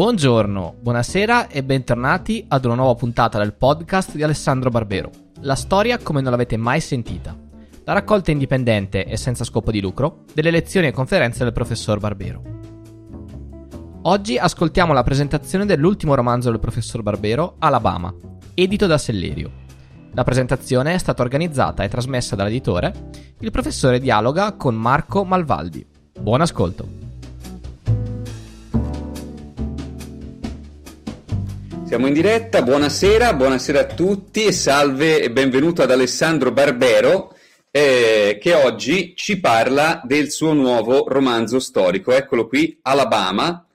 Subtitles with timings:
[0.00, 5.10] Buongiorno, buonasera e bentornati ad una nuova puntata del podcast di Alessandro Barbero.
[5.40, 7.36] La storia come non l'avete mai sentita.
[7.84, 12.42] La raccolta indipendente e senza scopo di lucro delle lezioni e conferenze del professor Barbero.
[14.04, 18.10] Oggi ascoltiamo la presentazione dell'ultimo romanzo del professor Barbero, Alabama,
[18.54, 19.50] edito da Sellerio.
[20.14, 23.10] La presentazione è stata organizzata e trasmessa dall'editore.
[23.40, 25.86] Il professore dialoga con Marco Malvaldi.
[26.18, 27.09] Buon ascolto.
[31.90, 37.36] Siamo in diretta, buonasera, buonasera a tutti e salve e benvenuto ad Alessandro Barbero
[37.72, 42.12] eh, che oggi ci parla del suo nuovo romanzo storico.
[42.12, 43.66] Eccolo qui, Alabama,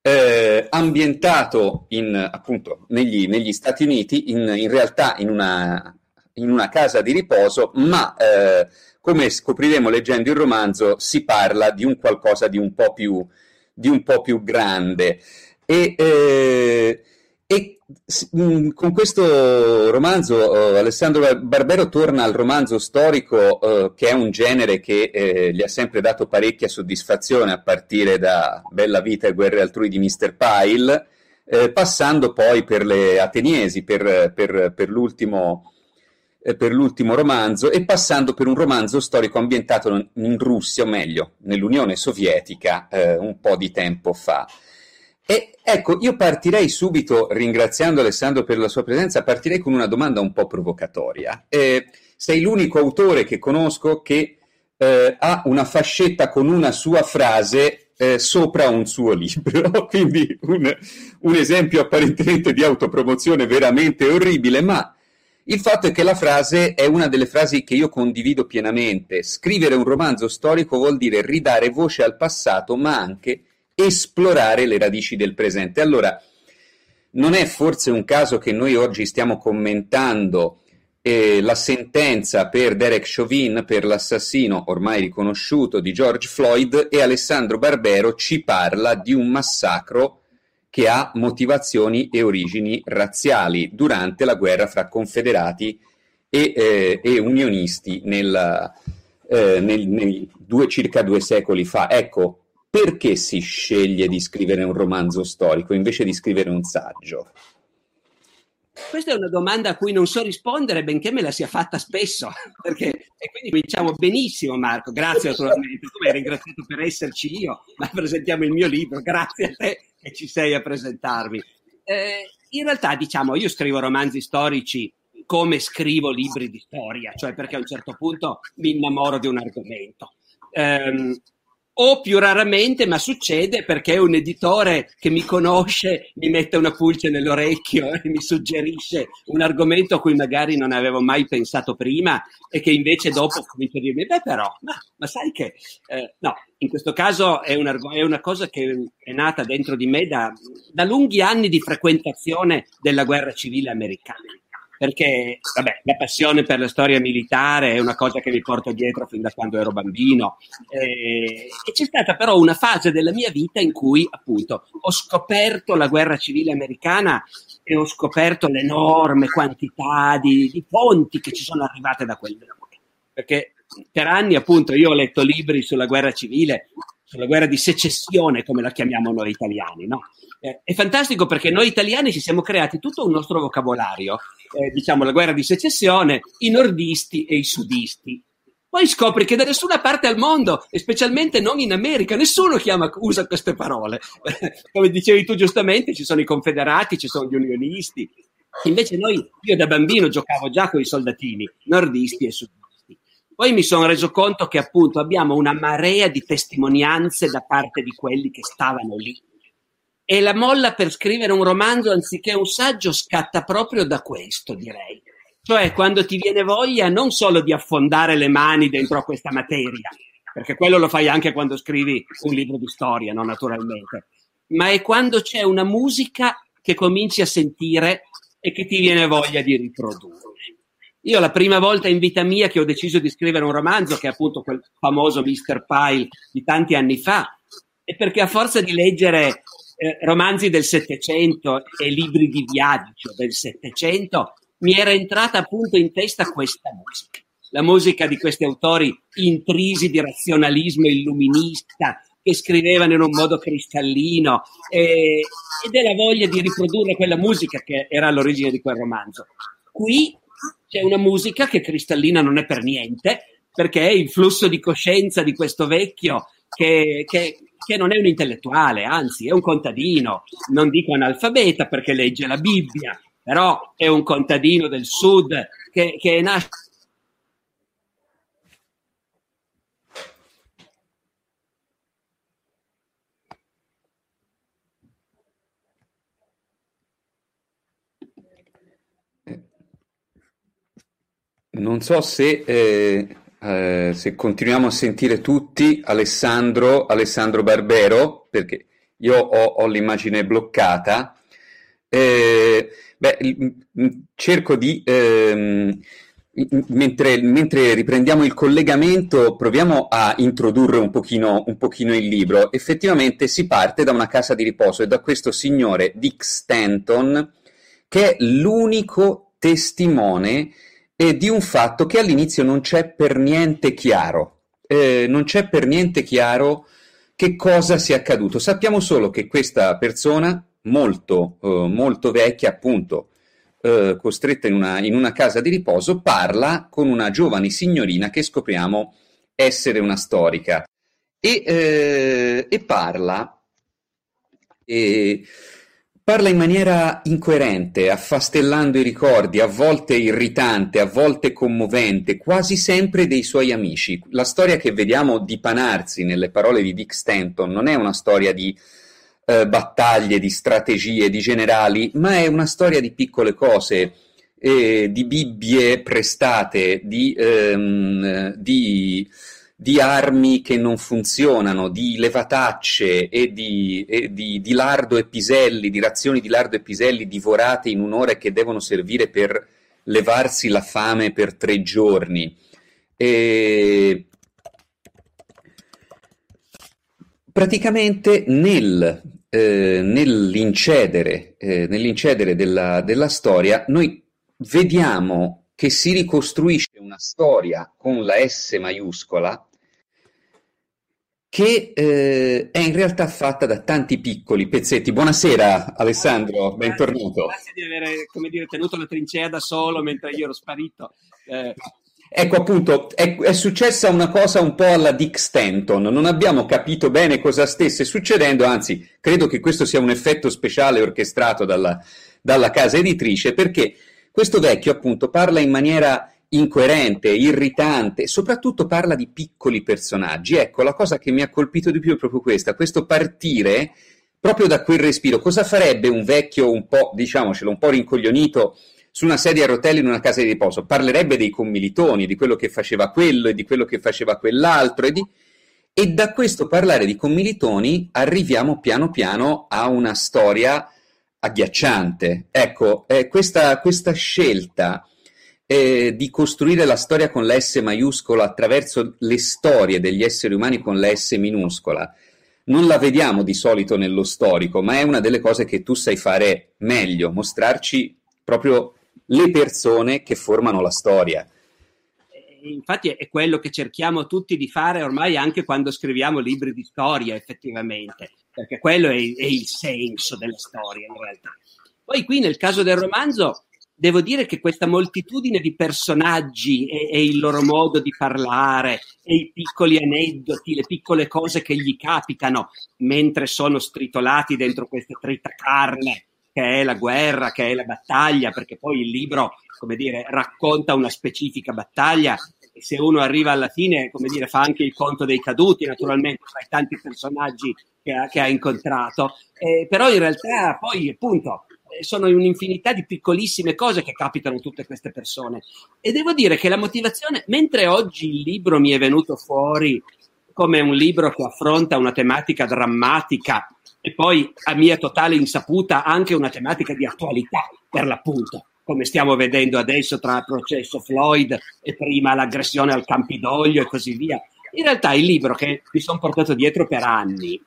[0.00, 5.94] eh, ambientato in, appunto negli, negli Stati Uniti, in, in realtà in una,
[6.36, 8.68] in una, casa di riposo, ma eh,
[9.02, 13.22] come scopriremo leggendo il romanzo si parla di un qualcosa di un po' più,
[13.74, 15.20] di un po più grande.
[15.66, 17.02] E, eh,
[17.46, 17.78] e
[18.36, 24.30] mm, con questo romanzo uh, Alessandro Barbero torna al romanzo storico uh, che è un
[24.30, 29.34] genere che eh, gli ha sempre dato parecchia soddisfazione a partire da Bella vita e
[29.34, 30.34] guerre altrui di Mr.
[30.36, 31.06] Pyle,
[31.44, 35.72] eh, passando poi per le Ateniesi, per, per, per, l'ultimo,
[36.42, 41.32] eh, per, l'ultimo, romanzo e passando per un romanzo storico ambientato in Russia, o meglio,
[41.40, 44.48] nell'Unione Sovietica eh, un po' di tempo fa.
[45.26, 50.20] E ecco, io partirei subito, ringraziando Alessandro per la sua presenza, partirei con una domanda
[50.20, 51.46] un po' provocatoria.
[51.48, 54.36] Eh, sei l'unico autore che conosco che
[54.76, 60.76] eh, ha una fascetta con una sua frase eh, sopra un suo libro, quindi un,
[61.20, 64.94] un esempio apparentemente di autopromozione veramente orribile, ma
[65.44, 69.22] il fatto è che la frase è una delle frasi che io condivido pienamente.
[69.22, 73.42] Scrivere un romanzo storico vuol dire ridare voce al passato, ma anche
[73.74, 75.80] esplorare le radici del presente.
[75.80, 76.20] Allora,
[77.12, 80.60] non è forse un caso che noi oggi stiamo commentando
[81.06, 87.58] eh, la sentenza per Derek Chauvin per l'assassino ormai riconosciuto di George Floyd e Alessandro
[87.58, 90.22] Barbero ci parla di un massacro
[90.70, 95.78] che ha motivazioni e origini razziali durante la guerra fra confederati
[96.30, 98.72] e, eh, e unionisti nel,
[99.28, 101.88] eh, nel, nel due, circa due secoli fa.
[101.88, 102.43] Ecco,
[102.74, 107.30] perché si sceglie di scrivere un romanzo storico invece di scrivere un saggio?
[108.90, 112.32] Questa è una domanda a cui non so rispondere, benché me la sia fatta spesso.
[112.60, 114.90] Perché, e quindi cominciamo benissimo, Marco.
[114.90, 115.86] Grazie naturalmente.
[115.86, 119.00] Tu mi hai ringraziato per esserci io, ma presentiamo il mio libro.
[119.02, 121.40] Grazie a te che ci sei a presentarmi.
[121.84, 124.92] Eh, in realtà, diciamo, io scrivo romanzi storici
[125.26, 129.38] come scrivo libri di storia, cioè perché a un certo punto mi innamoro di un
[129.38, 130.14] argomento.
[130.50, 131.16] Um,
[131.74, 137.10] o più raramente, ma succede perché un editore che mi conosce mi mette una pulce
[137.10, 142.60] nell'orecchio e mi suggerisce un argomento a cui magari non avevo mai pensato prima e
[142.60, 145.54] che invece dopo comincia a dirmi, beh però, ma, ma sai che...
[145.86, 149.86] Eh, no, in questo caso è, un, è, una cosa che è nata dentro di
[149.86, 150.32] me da,
[150.72, 154.22] da lunghi anni di frequentazione della guerra civile americana
[154.78, 159.06] perché vabbè, la passione per la storia militare è una cosa che mi porto dietro
[159.06, 160.38] fin da quando ero bambino.
[160.68, 165.74] Eh, e c'è stata però una fase della mia vita in cui appunto ho scoperto
[165.74, 167.22] la guerra civile americana
[167.62, 172.36] e ho scoperto l'enorme quantità di, di fonti che ci sono arrivate da quel
[173.14, 173.52] perché
[173.90, 176.68] per anni appunto io ho letto libri sulla guerra civile
[177.04, 180.00] sulla guerra di secessione come la chiamiamo noi italiani no?
[180.40, 184.18] Eh, è fantastico perché noi italiani ci siamo creati tutto un nostro vocabolario,
[184.58, 188.22] eh, diciamo la guerra di secessione, i nordisti e i sudisti.
[188.68, 192.90] Poi scopri che da nessuna parte al mondo, e specialmente non in America, nessuno chiama,
[192.96, 194.00] usa queste parole.
[194.72, 198.10] Come dicevi tu giustamente, ci sono i confederati, ci sono gli unionisti.
[198.64, 202.63] Invece noi, io da bambino giocavo già con i soldatini, nordisti e sudisti.
[203.34, 207.90] Poi mi sono reso conto che appunto abbiamo una marea di testimonianze da parte di
[207.90, 209.20] quelli che stavano lì
[210.04, 215.02] e la molla per scrivere un romanzo anziché un saggio scatta proprio da questo, direi.
[215.42, 219.88] Cioè, quando ti viene voglia non solo di affondare le mani dentro a questa materia,
[220.32, 223.24] perché quello lo fai anche quando scrivi un libro di storia, no?
[223.24, 224.06] naturalmente,
[224.48, 228.02] ma è quando c'è una musica che cominci a sentire
[228.40, 230.22] e che ti viene voglia di riprodurre.
[231.06, 234.06] Io la prima volta in vita mia che ho deciso di scrivere un romanzo, che
[234.06, 235.64] è appunto quel famoso Mr.
[235.66, 237.38] Pyle di tanti anni fa,
[237.82, 239.42] è perché a forza di leggere
[239.76, 245.92] eh, romanzi del Settecento e libri di viaggio del Settecento, mi era entrata appunto in
[245.92, 247.20] testa questa musica.
[247.50, 254.42] La musica di questi autori intrisi di razionalismo illuminista, che scrivevano in un modo cristallino
[254.70, 255.20] eh,
[255.66, 259.26] ed è la voglia di riprodurre quella musica che era all'origine di quel romanzo.
[259.70, 260.16] Qui
[260.66, 265.22] c'è una musica che cristallina non è per niente, perché è il flusso di coscienza
[265.22, 270.70] di questo vecchio che, che, che, non è un intellettuale, anzi è un contadino, non
[270.70, 276.48] dico analfabeta perché legge la Bibbia, però è un contadino del sud che, che nasce
[291.56, 298.66] Non so se, eh, eh, se, continuiamo a sentire tutti Alessandro, Alessandro Barbero, perché
[298.96, 301.16] io ho, ho l'immagine bloccata.
[301.88, 303.18] Eh, beh,
[304.14, 304.82] cerco di...
[304.84, 305.80] Ehm,
[306.68, 312.50] mentre, mentre, riprendiamo il collegamento, proviamo a introdurre un pochino, un pochino il libro.
[312.50, 317.32] Effettivamente si parte da una casa di riposo e da questo signore Dick Stanton,
[317.86, 320.50] che è l'unico testimone
[321.08, 324.44] e di un fatto che all'inizio non c'è per niente chiaro.
[324.66, 326.66] Eh, non c'è per niente chiaro
[327.14, 328.38] che cosa sia accaduto.
[328.38, 333.10] Sappiamo solo che questa persona, molto, eh, molto vecchia, appunto,
[333.60, 338.22] eh, costretta in una, in una, casa di riposo, parla con una giovane signorina che
[338.22, 338.94] scopriamo
[339.34, 340.64] essere una storica.
[341.20, 343.42] E, eh, e parla.
[344.64, 345.22] E,
[346.04, 353.06] Parla in maniera incoerente, affastellando i ricordi, a volte irritante, a volte commovente, quasi sempre
[353.06, 353.98] dei suoi amici.
[354.10, 358.54] La storia che vediamo dipanarsi nelle parole di Dick Stanton non è una storia di
[359.24, 363.94] eh, battaglie, di strategie, di generali, ma è una storia di piccole cose,
[364.38, 369.08] eh, di bibbie prestate, di, ehm, di
[369.64, 375.70] di armi che non funzionano, di levatacce e di, e di, di lardo e piselli,
[375.70, 379.48] di razioni di lardo e piselli divorate in un'ora che devono servire per
[379.84, 382.36] levarsi la fame per tre giorni.
[382.94, 384.04] E...
[387.32, 394.04] Praticamente nel, eh, nell'incedere, eh, nell'incedere della, della storia noi
[394.36, 399.48] vediamo che si ricostruisce una storia con la S maiuscola
[401.34, 404.92] che eh, è in realtà fatta da tanti piccoli pezzetti.
[404.92, 407.26] Buonasera Alessandro, bentornato.
[407.26, 410.94] Grazie di aver come dire, tenuto la trincea da solo mentre io ero sparito.
[411.26, 411.52] Eh.
[412.08, 416.88] Ecco appunto, è, è, successa una cosa un po' alla Dick Stanton, non abbiamo capito
[416.88, 421.84] bene cosa stesse succedendo, anzi credo che questo sia un effetto speciale orchestrato dalla,
[422.22, 423.74] dalla casa editrice perché
[424.12, 430.36] questo vecchio appunto parla in maniera incoerente, irritante, soprattutto parla di piccoli personaggi.
[430.36, 433.72] Ecco, la cosa che mi ha colpito di più è proprio questa, questo partire
[434.18, 435.18] proprio da quel respiro.
[435.18, 438.56] Cosa farebbe un vecchio un po', diciamocelo, un po' rincoglionito
[438.90, 440.64] su una sedia a rotelle in una casa di riposo?
[440.64, 444.92] Parlerebbe dei commilitoni, di quello che faceva quello e di quello che faceva quell'altro e
[444.92, 445.06] di...
[445.76, 450.68] E da questo parlare di commilitoni arriviamo piano piano a una storia
[451.18, 452.26] agghiacciante.
[452.30, 454.86] Ecco, eh, questa, questa, scelta
[455.46, 460.58] eh, di costruire la storia con la S maiuscola attraverso le storie degli esseri umani
[460.58, 461.94] con la S minuscola
[462.46, 465.96] non la vediamo di solito nello storico, ma è una delle cose che tu sai
[465.96, 468.74] fare meglio, mostrarci proprio
[469.06, 471.26] le persone che formano la storia
[472.50, 477.14] infatti è quello che cerchiamo tutti di fare ormai anche quando scriviamo libri di storia
[477.14, 481.36] effettivamente, perché quello è, è il senso della storia in realtà.
[481.84, 487.04] Poi qui nel caso del romanzo devo dire che questa moltitudine di personaggi e, e,
[487.04, 492.50] il loro modo di parlare e i piccoli aneddoti, le piccole cose che gli capitano
[492.78, 498.32] mentre sono stritolati dentro questa trita carne che è la guerra, che è la battaglia,
[498.32, 502.16] perché poi il libro, come dire, racconta una specifica battaglia
[502.52, 506.24] e se uno arriva alla fine, come dire, fa anche il conto dei caduti, naturalmente,
[506.28, 511.46] tra i tanti personaggi che ha, che ha incontrato, eh, però in realtà poi, appunto,
[511.80, 515.42] sono un'infinità di piccolissime cose che capitano a tutte queste persone.
[515.80, 519.82] E devo dire che la motivazione, mentre oggi il libro mi è venuto fuori
[520.32, 523.48] come un libro che affronta una tematica drammatica
[523.80, 529.14] e poi a mia totale insaputa anche una tematica di attualità, per l'appunto come stiamo
[529.14, 534.20] vedendo adesso tra il processo Floyd e prima l'aggressione al Campidoglio e così via.
[534.52, 537.40] In realtà il libro che mi sono portato dietro per anni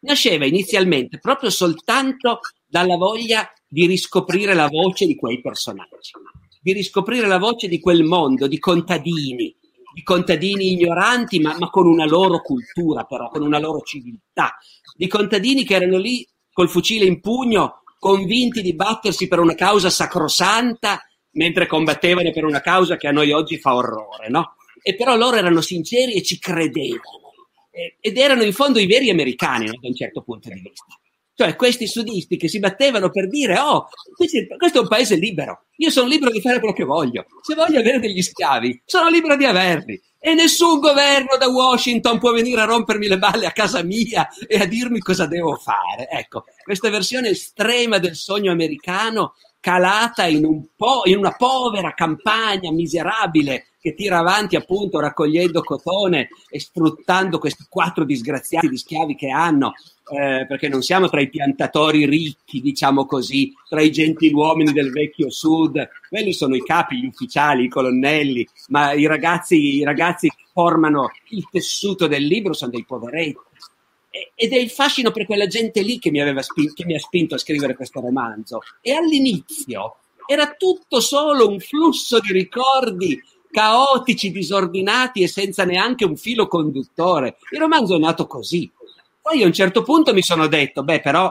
[0.00, 6.12] nasceva inizialmente proprio soltanto dalla voglia di riscoprire la voce di quei personaggi,
[6.60, 9.54] di riscoprire la voce di quel mondo di contadini,
[9.94, 14.56] di contadini ignoranti, ma, ma, con una loro cultura, però, con una loro civiltà,
[14.94, 19.90] di contadini che erano lì col fucile in pugno, convinti di battersi per una causa
[19.90, 24.56] sacrosanta, mentre combattevano per una causa che a noi oggi fa orrore, no?
[24.82, 27.24] E però loro erano sinceri e ci credevano.
[28.00, 29.78] ed erano in fondo i veri americani, no?
[29.80, 30.98] da un certo punto di vista.
[31.38, 35.90] Cioè questi sudisti che si battevano per dire, oh, questo è un paese libero, io
[35.90, 39.44] sono libero di fare quello che voglio, se voglio avere degli schiavi, sono libero di
[39.44, 40.00] averli.
[40.18, 44.56] E nessun governo da Washington può venire a rompermi le balle a casa mia e
[44.56, 46.08] a dirmi cosa devo fare.
[46.08, 49.34] Ecco, questa versione estrema del sogno americano
[49.66, 56.28] calata in, un po', in una povera campagna miserabile che tira avanti appunto raccogliendo cotone
[56.48, 59.72] e sfruttando questi quattro disgraziati di schiavi che hanno
[60.08, 65.30] eh, perché non siamo tra i piantatori ricchi, diciamo così, tra i gentiluomini del vecchio
[65.30, 70.44] sud, quelli sono i capi, gli ufficiali, i colonnelli, ma i ragazzi, i ragazzi che
[70.52, 73.45] formano il tessuto del libro sono dei poveretti.
[74.34, 77.34] Ed è il fascino per quella gente lì che mi, spin- che mi ha spinto
[77.34, 78.60] a scrivere questo romanzo.
[78.80, 79.96] E all'inizio
[80.26, 83.20] era tutto solo un flusso di ricordi
[83.50, 87.36] caotici, disordinati e senza neanche un filo conduttore.
[87.52, 88.70] Il romanzo è nato così,
[89.22, 91.30] poi a un certo punto mi sono detto, beh, però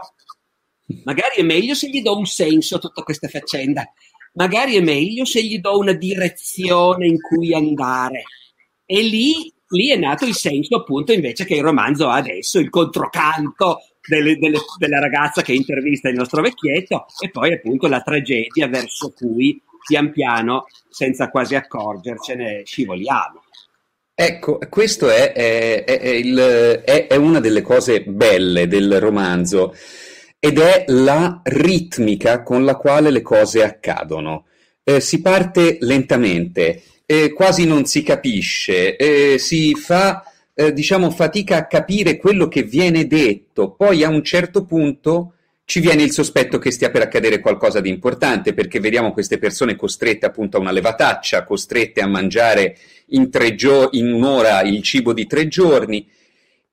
[1.04, 3.90] magari è meglio se gli do un senso a tutta questa faccenda,
[4.34, 8.24] magari è meglio se gli do una direzione in cui andare.
[8.86, 12.70] E lì, lì è nato il senso, appunto, invece che il romanzo ha adesso, il
[12.70, 18.68] controcanto delle, delle, della ragazza che intervista il nostro vecchietto e poi appunto la tragedia
[18.68, 23.44] verso cui pian piano, senza quasi accorgercene, scivoliamo.
[24.18, 29.76] Ecco, questo è, è, è, il, è, una delle cose belle del romanzo
[30.40, 34.46] ed è la ritmica con la quale le cose accadono.
[34.84, 41.58] Eh, si parte lentamente, eh, quasi non si capisce, eh, si fa eh, diciamo fatica
[41.58, 45.34] a capire quello che viene detto, poi a un certo punto
[45.66, 49.76] ci viene il sospetto che stia per accadere qualcosa di importante perché vediamo queste persone
[49.76, 55.26] costrette appunto a una levataccia, costrette a mangiare in, gio- in un'ora il cibo di
[55.26, 56.08] tre giorni.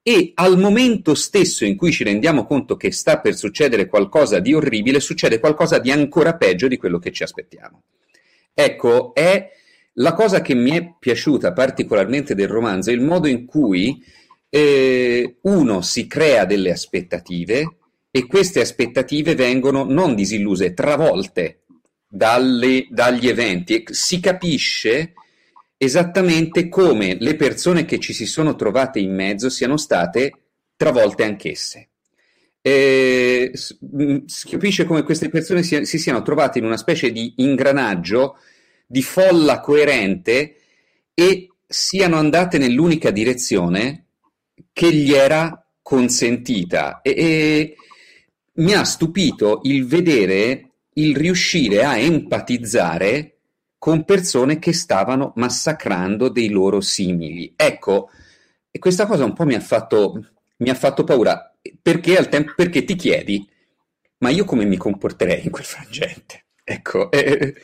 [0.04, 4.52] E al momento stesso in cui ci rendiamo conto che sta per succedere qualcosa di
[4.52, 7.82] orribile, succede qualcosa di ancora peggio di quello che ci aspettiamo.
[8.52, 9.48] Ecco, è
[9.94, 14.02] la cosa che mi è piaciuta particolarmente del romanzo, il modo in cui
[14.48, 17.76] eh, uno si crea delle aspettative,
[18.14, 21.62] e queste aspettative vengono non disilluse, travolte
[22.06, 23.84] dalle, dagli eventi.
[23.86, 25.14] Si capisce
[25.78, 30.32] esattamente come le persone che ci si sono trovate in mezzo siano state
[30.76, 31.88] travolte anch'esse.
[32.60, 38.36] Eh, si capisce come queste persone si, si, siano trovate in una specie di ingranaggio
[38.92, 40.56] di folla coerente
[41.14, 44.08] e siano andate nell'unica direzione
[44.70, 47.00] che gli era consentita.
[47.00, 47.76] E, e
[48.56, 53.38] mi ha stupito il vedere, il riuscire a empatizzare
[53.78, 57.54] con persone che stavano massacrando dei loro simili.
[57.56, 58.10] Ecco,
[58.78, 62.84] questa cosa un po' mi ha fatto, mi ha fatto paura, perché, al tempo, perché
[62.84, 63.48] ti chiedi,
[64.18, 66.44] ma io come mi comporterei in quel frangente?
[66.62, 67.54] Ecco, eh,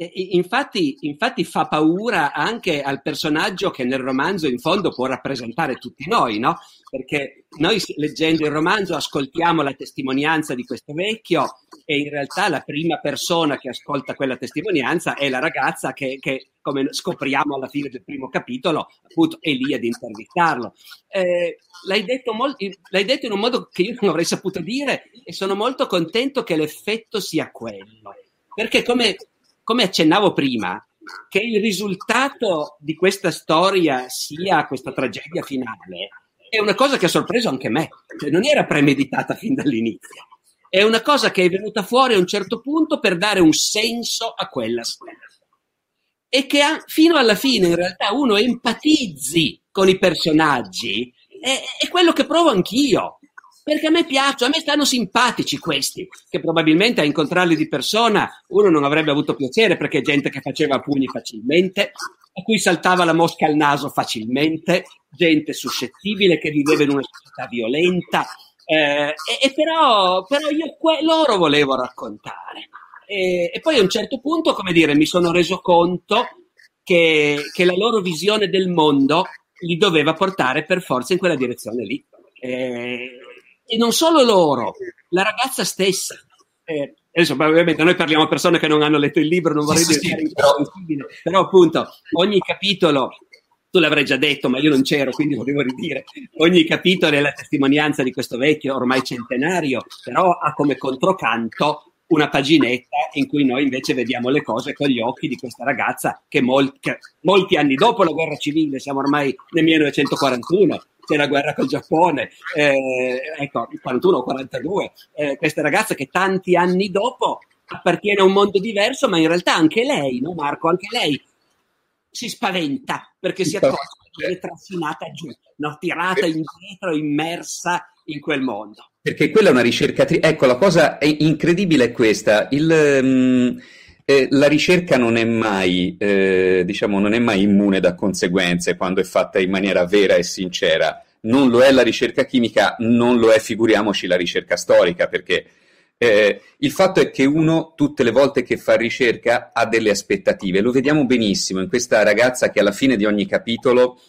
[0.00, 6.08] Infatti, infatti, fa paura anche al personaggio che nel romanzo in fondo può rappresentare tutti
[6.08, 6.56] noi, no?
[6.88, 11.46] Perché noi leggendo il romanzo ascoltiamo la testimonianza di questo vecchio
[11.84, 16.50] e in realtà la prima persona che ascolta quella testimonianza è la ragazza che, che
[16.60, 20.74] come scopriamo alla fine del primo capitolo, appunto è lì ad intervistarlo.
[21.08, 25.10] Eh, l'hai, detto molto, l'hai detto in un modo che io non avrei saputo dire
[25.24, 28.14] e sono molto contento che l'effetto sia quello.
[28.54, 29.16] Perché come
[29.68, 30.82] come accennavo prima,
[31.28, 36.08] che il risultato di questa storia sia questa tragedia finale
[36.48, 40.26] è una cosa che ha sorpreso anche me, cioè, non era premeditata fin dall'inizio.
[40.70, 44.32] È una cosa che è venuta fuori a un certo punto per dare un senso
[44.34, 45.18] a quella storia.
[46.30, 51.88] E che ha, fino alla fine in realtà uno empatizzi con i personaggi è, è
[51.90, 53.17] quello che provo anch'io
[53.68, 58.30] perché a me piacciono, a me stanno simpatici questi, che probabilmente a incontrarli di persona
[58.48, 61.92] uno non avrebbe avuto piacere perché è gente che faceva pugni facilmente,
[62.32, 67.46] a cui saltava la mosca al naso facilmente, gente suscettibile che viveva in una società
[67.46, 68.26] violenta,
[68.64, 72.70] eh, e, e, però, però io que- loro volevo raccontare.
[73.06, 76.26] E, e, poi a un certo punto, come dire, mi sono reso conto
[76.82, 79.26] che, che la loro visione del mondo
[79.60, 82.02] li doveva portare per forza in quella direzione lì.
[82.40, 83.18] Eh,
[83.68, 84.74] e non solo loro,
[85.10, 86.14] la ragazza stessa.
[86.64, 89.84] Eh, adesso ovviamente noi parliamo a persone che non hanno letto il libro, non vorrei
[89.84, 90.54] sì, dire sì, però...
[91.22, 93.10] però appunto ogni capitolo
[93.70, 96.04] tu l'avrai già detto, ma io non c'ero, quindi lo devo ridire.
[96.38, 102.30] Ogni capitolo è la testimonianza di questo vecchio, ormai centenario, però ha come controcanto una
[102.30, 106.40] paginetta in cui noi invece vediamo le cose con gli occhi di questa ragazza che,
[106.40, 111.54] mol- che molti anni dopo la guerra civile, siamo ormai nel 1941, c'è la guerra
[111.54, 118.20] col Giappone, eh, ecco, 41 o 42, eh, questa ragazza che tanti anni dopo appartiene
[118.20, 121.20] a un mondo diverso, ma in realtà anche lei, no Marco, anche lei
[122.10, 123.76] si spaventa perché si accorge
[124.10, 125.76] che è trascinata giù, no?
[125.78, 128.90] tirata indietro, immersa in quel mondo.
[129.00, 130.22] Perché quella è una ricercatrice.
[130.22, 132.48] Ecco, la cosa incredibile è questa.
[132.50, 133.58] Il, um,
[134.30, 139.04] la ricerca non è, mai, eh, diciamo, non è mai immune da conseguenze quando è
[139.04, 141.04] fatta in maniera vera e sincera.
[141.20, 145.44] Non lo è la ricerca chimica, non lo è, figuriamoci, la ricerca storica, perché
[145.98, 150.60] eh, il fatto è che uno tutte le volte che fa ricerca ha delle aspettative.
[150.62, 154.00] Lo vediamo benissimo in questa ragazza che alla fine di ogni capitolo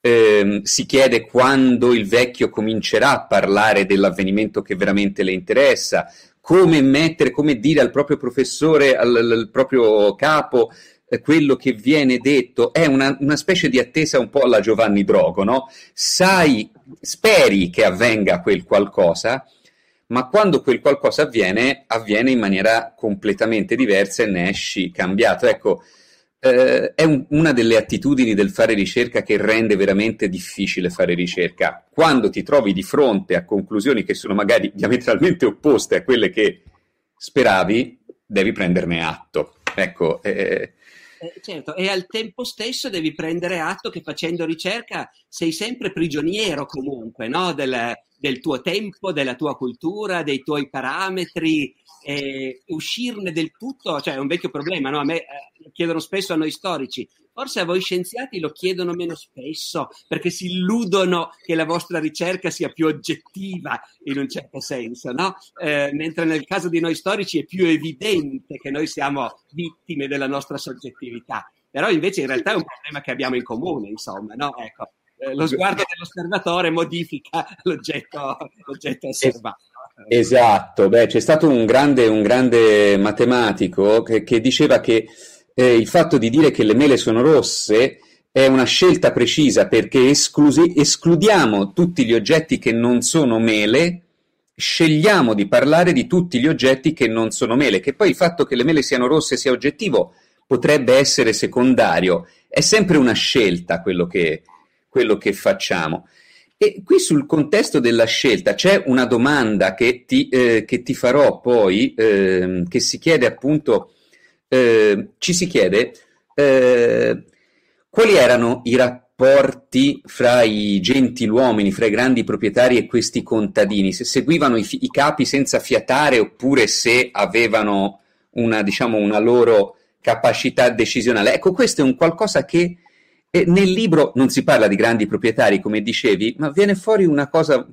[0.00, 6.12] eh, si chiede quando il vecchio comincerà a parlare dell'avvenimento che veramente le interessa,
[6.48, 10.70] come mettere, come dire al proprio professore, al, al proprio capo
[11.06, 15.04] eh, quello che viene detto è una, una, specie di attesa un po' alla Giovanni
[15.04, 15.70] Drogo, no?
[15.92, 16.70] Sai,
[17.02, 19.44] speri che avvenga quel qualcosa,
[20.06, 25.46] ma quando quel qualcosa avviene, avviene in maniera completamente diversa e ne esci cambiato.
[25.46, 25.82] Ecco,
[26.40, 31.84] eh, è un, una delle attitudini del fare ricerca che rende veramente difficile fare ricerca.
[31.90, 36.62] Quando ti trovi di fronte a conclusioni che sono magari diametralmente opposte a quelle che
[37.16, 39.56] speravi, devi prenderne atto.
[39.74, 40.74] Ecco, eh,
[41.20, 46.64] eh, certo, e al tempo stesso devi prendere atto che facendo ricerca sei sempre prigioniero
[46.64, 47.52] comunque no?
[47.52, 54.14] del, del, tuo tempo, della tua cultura, dei tuoi parametri, eh, uscirne del tutto, cioè
[54.14, 54.98] è un vecchio problema, no?
[54.98, 59.14] a me eh, chiedono spesso a noi storici, forse a voi scienziati lo chiedono meno
[59.14, 65.12] spesso perché si illudono che la vostra ricerca sia più oggettiva in un certo senso,
[65.12, 65.36] no?
[65.60, 70.26] eh, mentre nel caso di noi storici è più evidente che noi siamo vittime della
[70.26, 74.56] nostra soggettività, però invece in realtà è un problema che abbiamo in comune, insomma, no?
[74.56, 79.62] Ecco, eh, lo sguardo dell'osservatore modifica l'oggetto, l'oggetto osservato.
[80.06, 85.08] Esatto, beh, c'è stato un grande, un grande matematico che, che diceva che
[85.54, 87.98] eh, il fatto di dire che le mele sono rosse
[88.30, 94.02] è una scelta precisa perché esclusi, escludiamo tutti gli oggetti che non sono mele,
[94.54, 98.44] scegliamo di parlare di tutti gli oggetti che non sono mele, che poi il fatto
[98.44, 100.14] che le mele siano rosse sia oggettivo
[100.46, 104.42] potrebbe essere secondario, è sempre una scelta quello che,
[104.88, 106.06] quello che facciamo.
[106.60, 111.38] E qui sul contesto della scelta c'è una domanda che ti, eh, che ti farò
[111.38, 113.92] poi, eh, che si chiede appunto,
[114.48, 115.92] eh, ci si chiede
[116.34, 117.22] eh,
[117.88, 124.02] quali erano i rapporti fra i gentiluomini, fra i grandi proprietari e questi contadini, se
[124.02, 131.34] seguivano i, i capi senza fiatare oppure se avevano una, diciamo, una loro capacità decisionale.
[131.34, 132.78] Ecco, questo è un qualcosa che
[133.30, 137.28] e nel libro non si parla di grandi proprietari, come dicevi, ma viene fuori una
[137.28, 137.66] cosa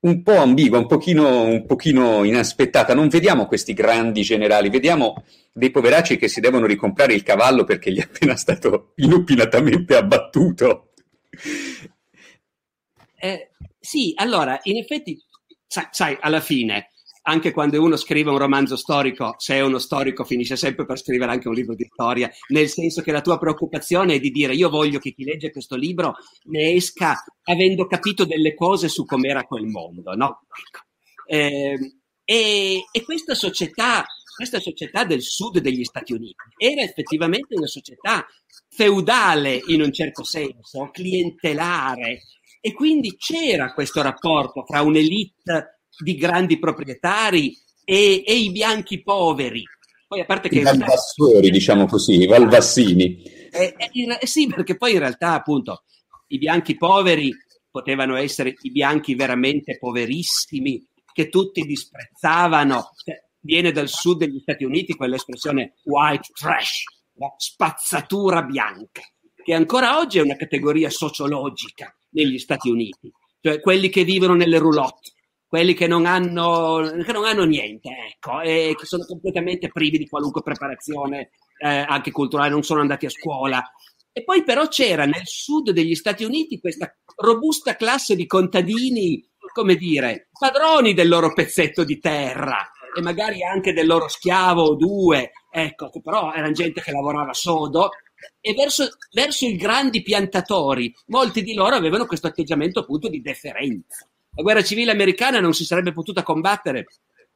[0.00, 2.94] un po' ambigua, un pochino, un pochino inaspettata.
[2.94, 7.90] Non vediamo questi grandi generali, vediamo dei poveracci che si devono ricomprare il cavallo perché
[7.90, 10.92] gli è appena stato inopinatamente abbattuto.
[13.16, 13.50] Eh,
[13.80, 15.20] sì, allora, in effetti,
[15.66, 16.90] sai, sai alla fine
[17.28, 21.30] anche quando uno scrive un romanzo storico, se è uno storico finisce sempre per scrivere
[21.30, 24.70] anche un libro di storia, nel senso che la tua preoccupazione è di dire io
[24.70, 26.14] voglio che chi legge questo libro
[26.44, 30.40] ne esca avendo capito delle cose su com'era quel mondo, no?
[31.26, 37.66] Eh, e, e questa società, questa società del sud degli Stati Uniti era effettivamente una
[37.66, 38.26] società
[38.70, 42.22] feudale in un certo senso, clientelare,
[42.60, 49.62] e quindi c'era questo rapporto tra un'elite di grandi proprietari e, e i bianchi poveri.
[50.06, 50.60] Poi a parte che...
[50.60, 53.22] I valvassori, diciamo così, i valvassini.
[53.50, 55.84] Eh, eh, sì, perché poi in realtà appunto
[56.28, 57.32] i bianchi poveri
[57.70, 62.90] potevano essere i bianchi veramente poverissimi che tutti disprezzavano.
[63.04, 66.84] Cioè, viene dal sud degli Stati Uniti quell'espressione white trash,
[67.14, 67.34] no?
[67.38, 69.02] spazzatura bianca,
[69.42, 74.58] che ancora oggi è una categoria sociologica negli Stati Uniti, cioè quelli che vivono nelle
[74.58, 75.12] roulotte,
[75.48, 80.06] quelli che non hanno, che non hanno niente, ecco, e che sono completamente privi di
[80.06, 83.62] qualunque preparazione eh, anche culturale, non sono andati a scuola.
[84.12, 89.76] E poi però c'era nel sud degli Stati Uniti questa robusta classe di contadini, come
[89.76, 95.30] dire, padroni del loro pezzetto di terra, e magari anche del loro schiavo o due,
[95.50, 97.90] ecco, però erano gente che lavorava sodo,
[98.40, 104.06] e verso, verso, i grandi piantatori, molti di loro avevano questo atteggiamento appunto di deferenza.
[104.38, 106.86] La guerra civile americana non si sarebbe potuta combattere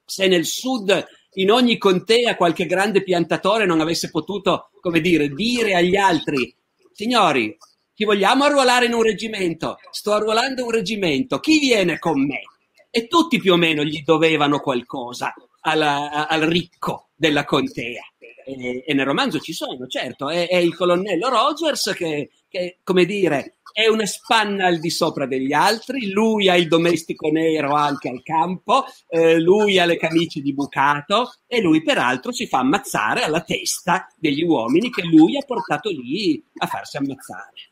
[0.04, 5.74] se nel sud, in ogni contea, qualche grande piantatore non avesse potuto, come dire, dire
[5.74, 6.54] agli altri,
[6.92, 7.56] signori,
[7.92, 9.78] chi vogliamo arruolare in un reggimento?
[9.90, 12.42] Sto arruolando un reggimento, chi viene con me?
[12.88, 18.02] E tutti più o meno gli dovevano qualcosa alla, al ricco della contea.
[18.44, 23.06] E, e, nel romanzo ci sono, certo, è, è il colonnello Rogers che, che, come
[23.06, 28.08] dire, è una spanna al di sopra degli altri, lui ha il domestico nero anche
[28.08, 33.22] al campo, eh, lui ha le camicie di bucato e lui peraltro si fa ammazzare
[33.22, 37.70] alla testa degli uomini che lui ha portato lì a farsi ammazzare.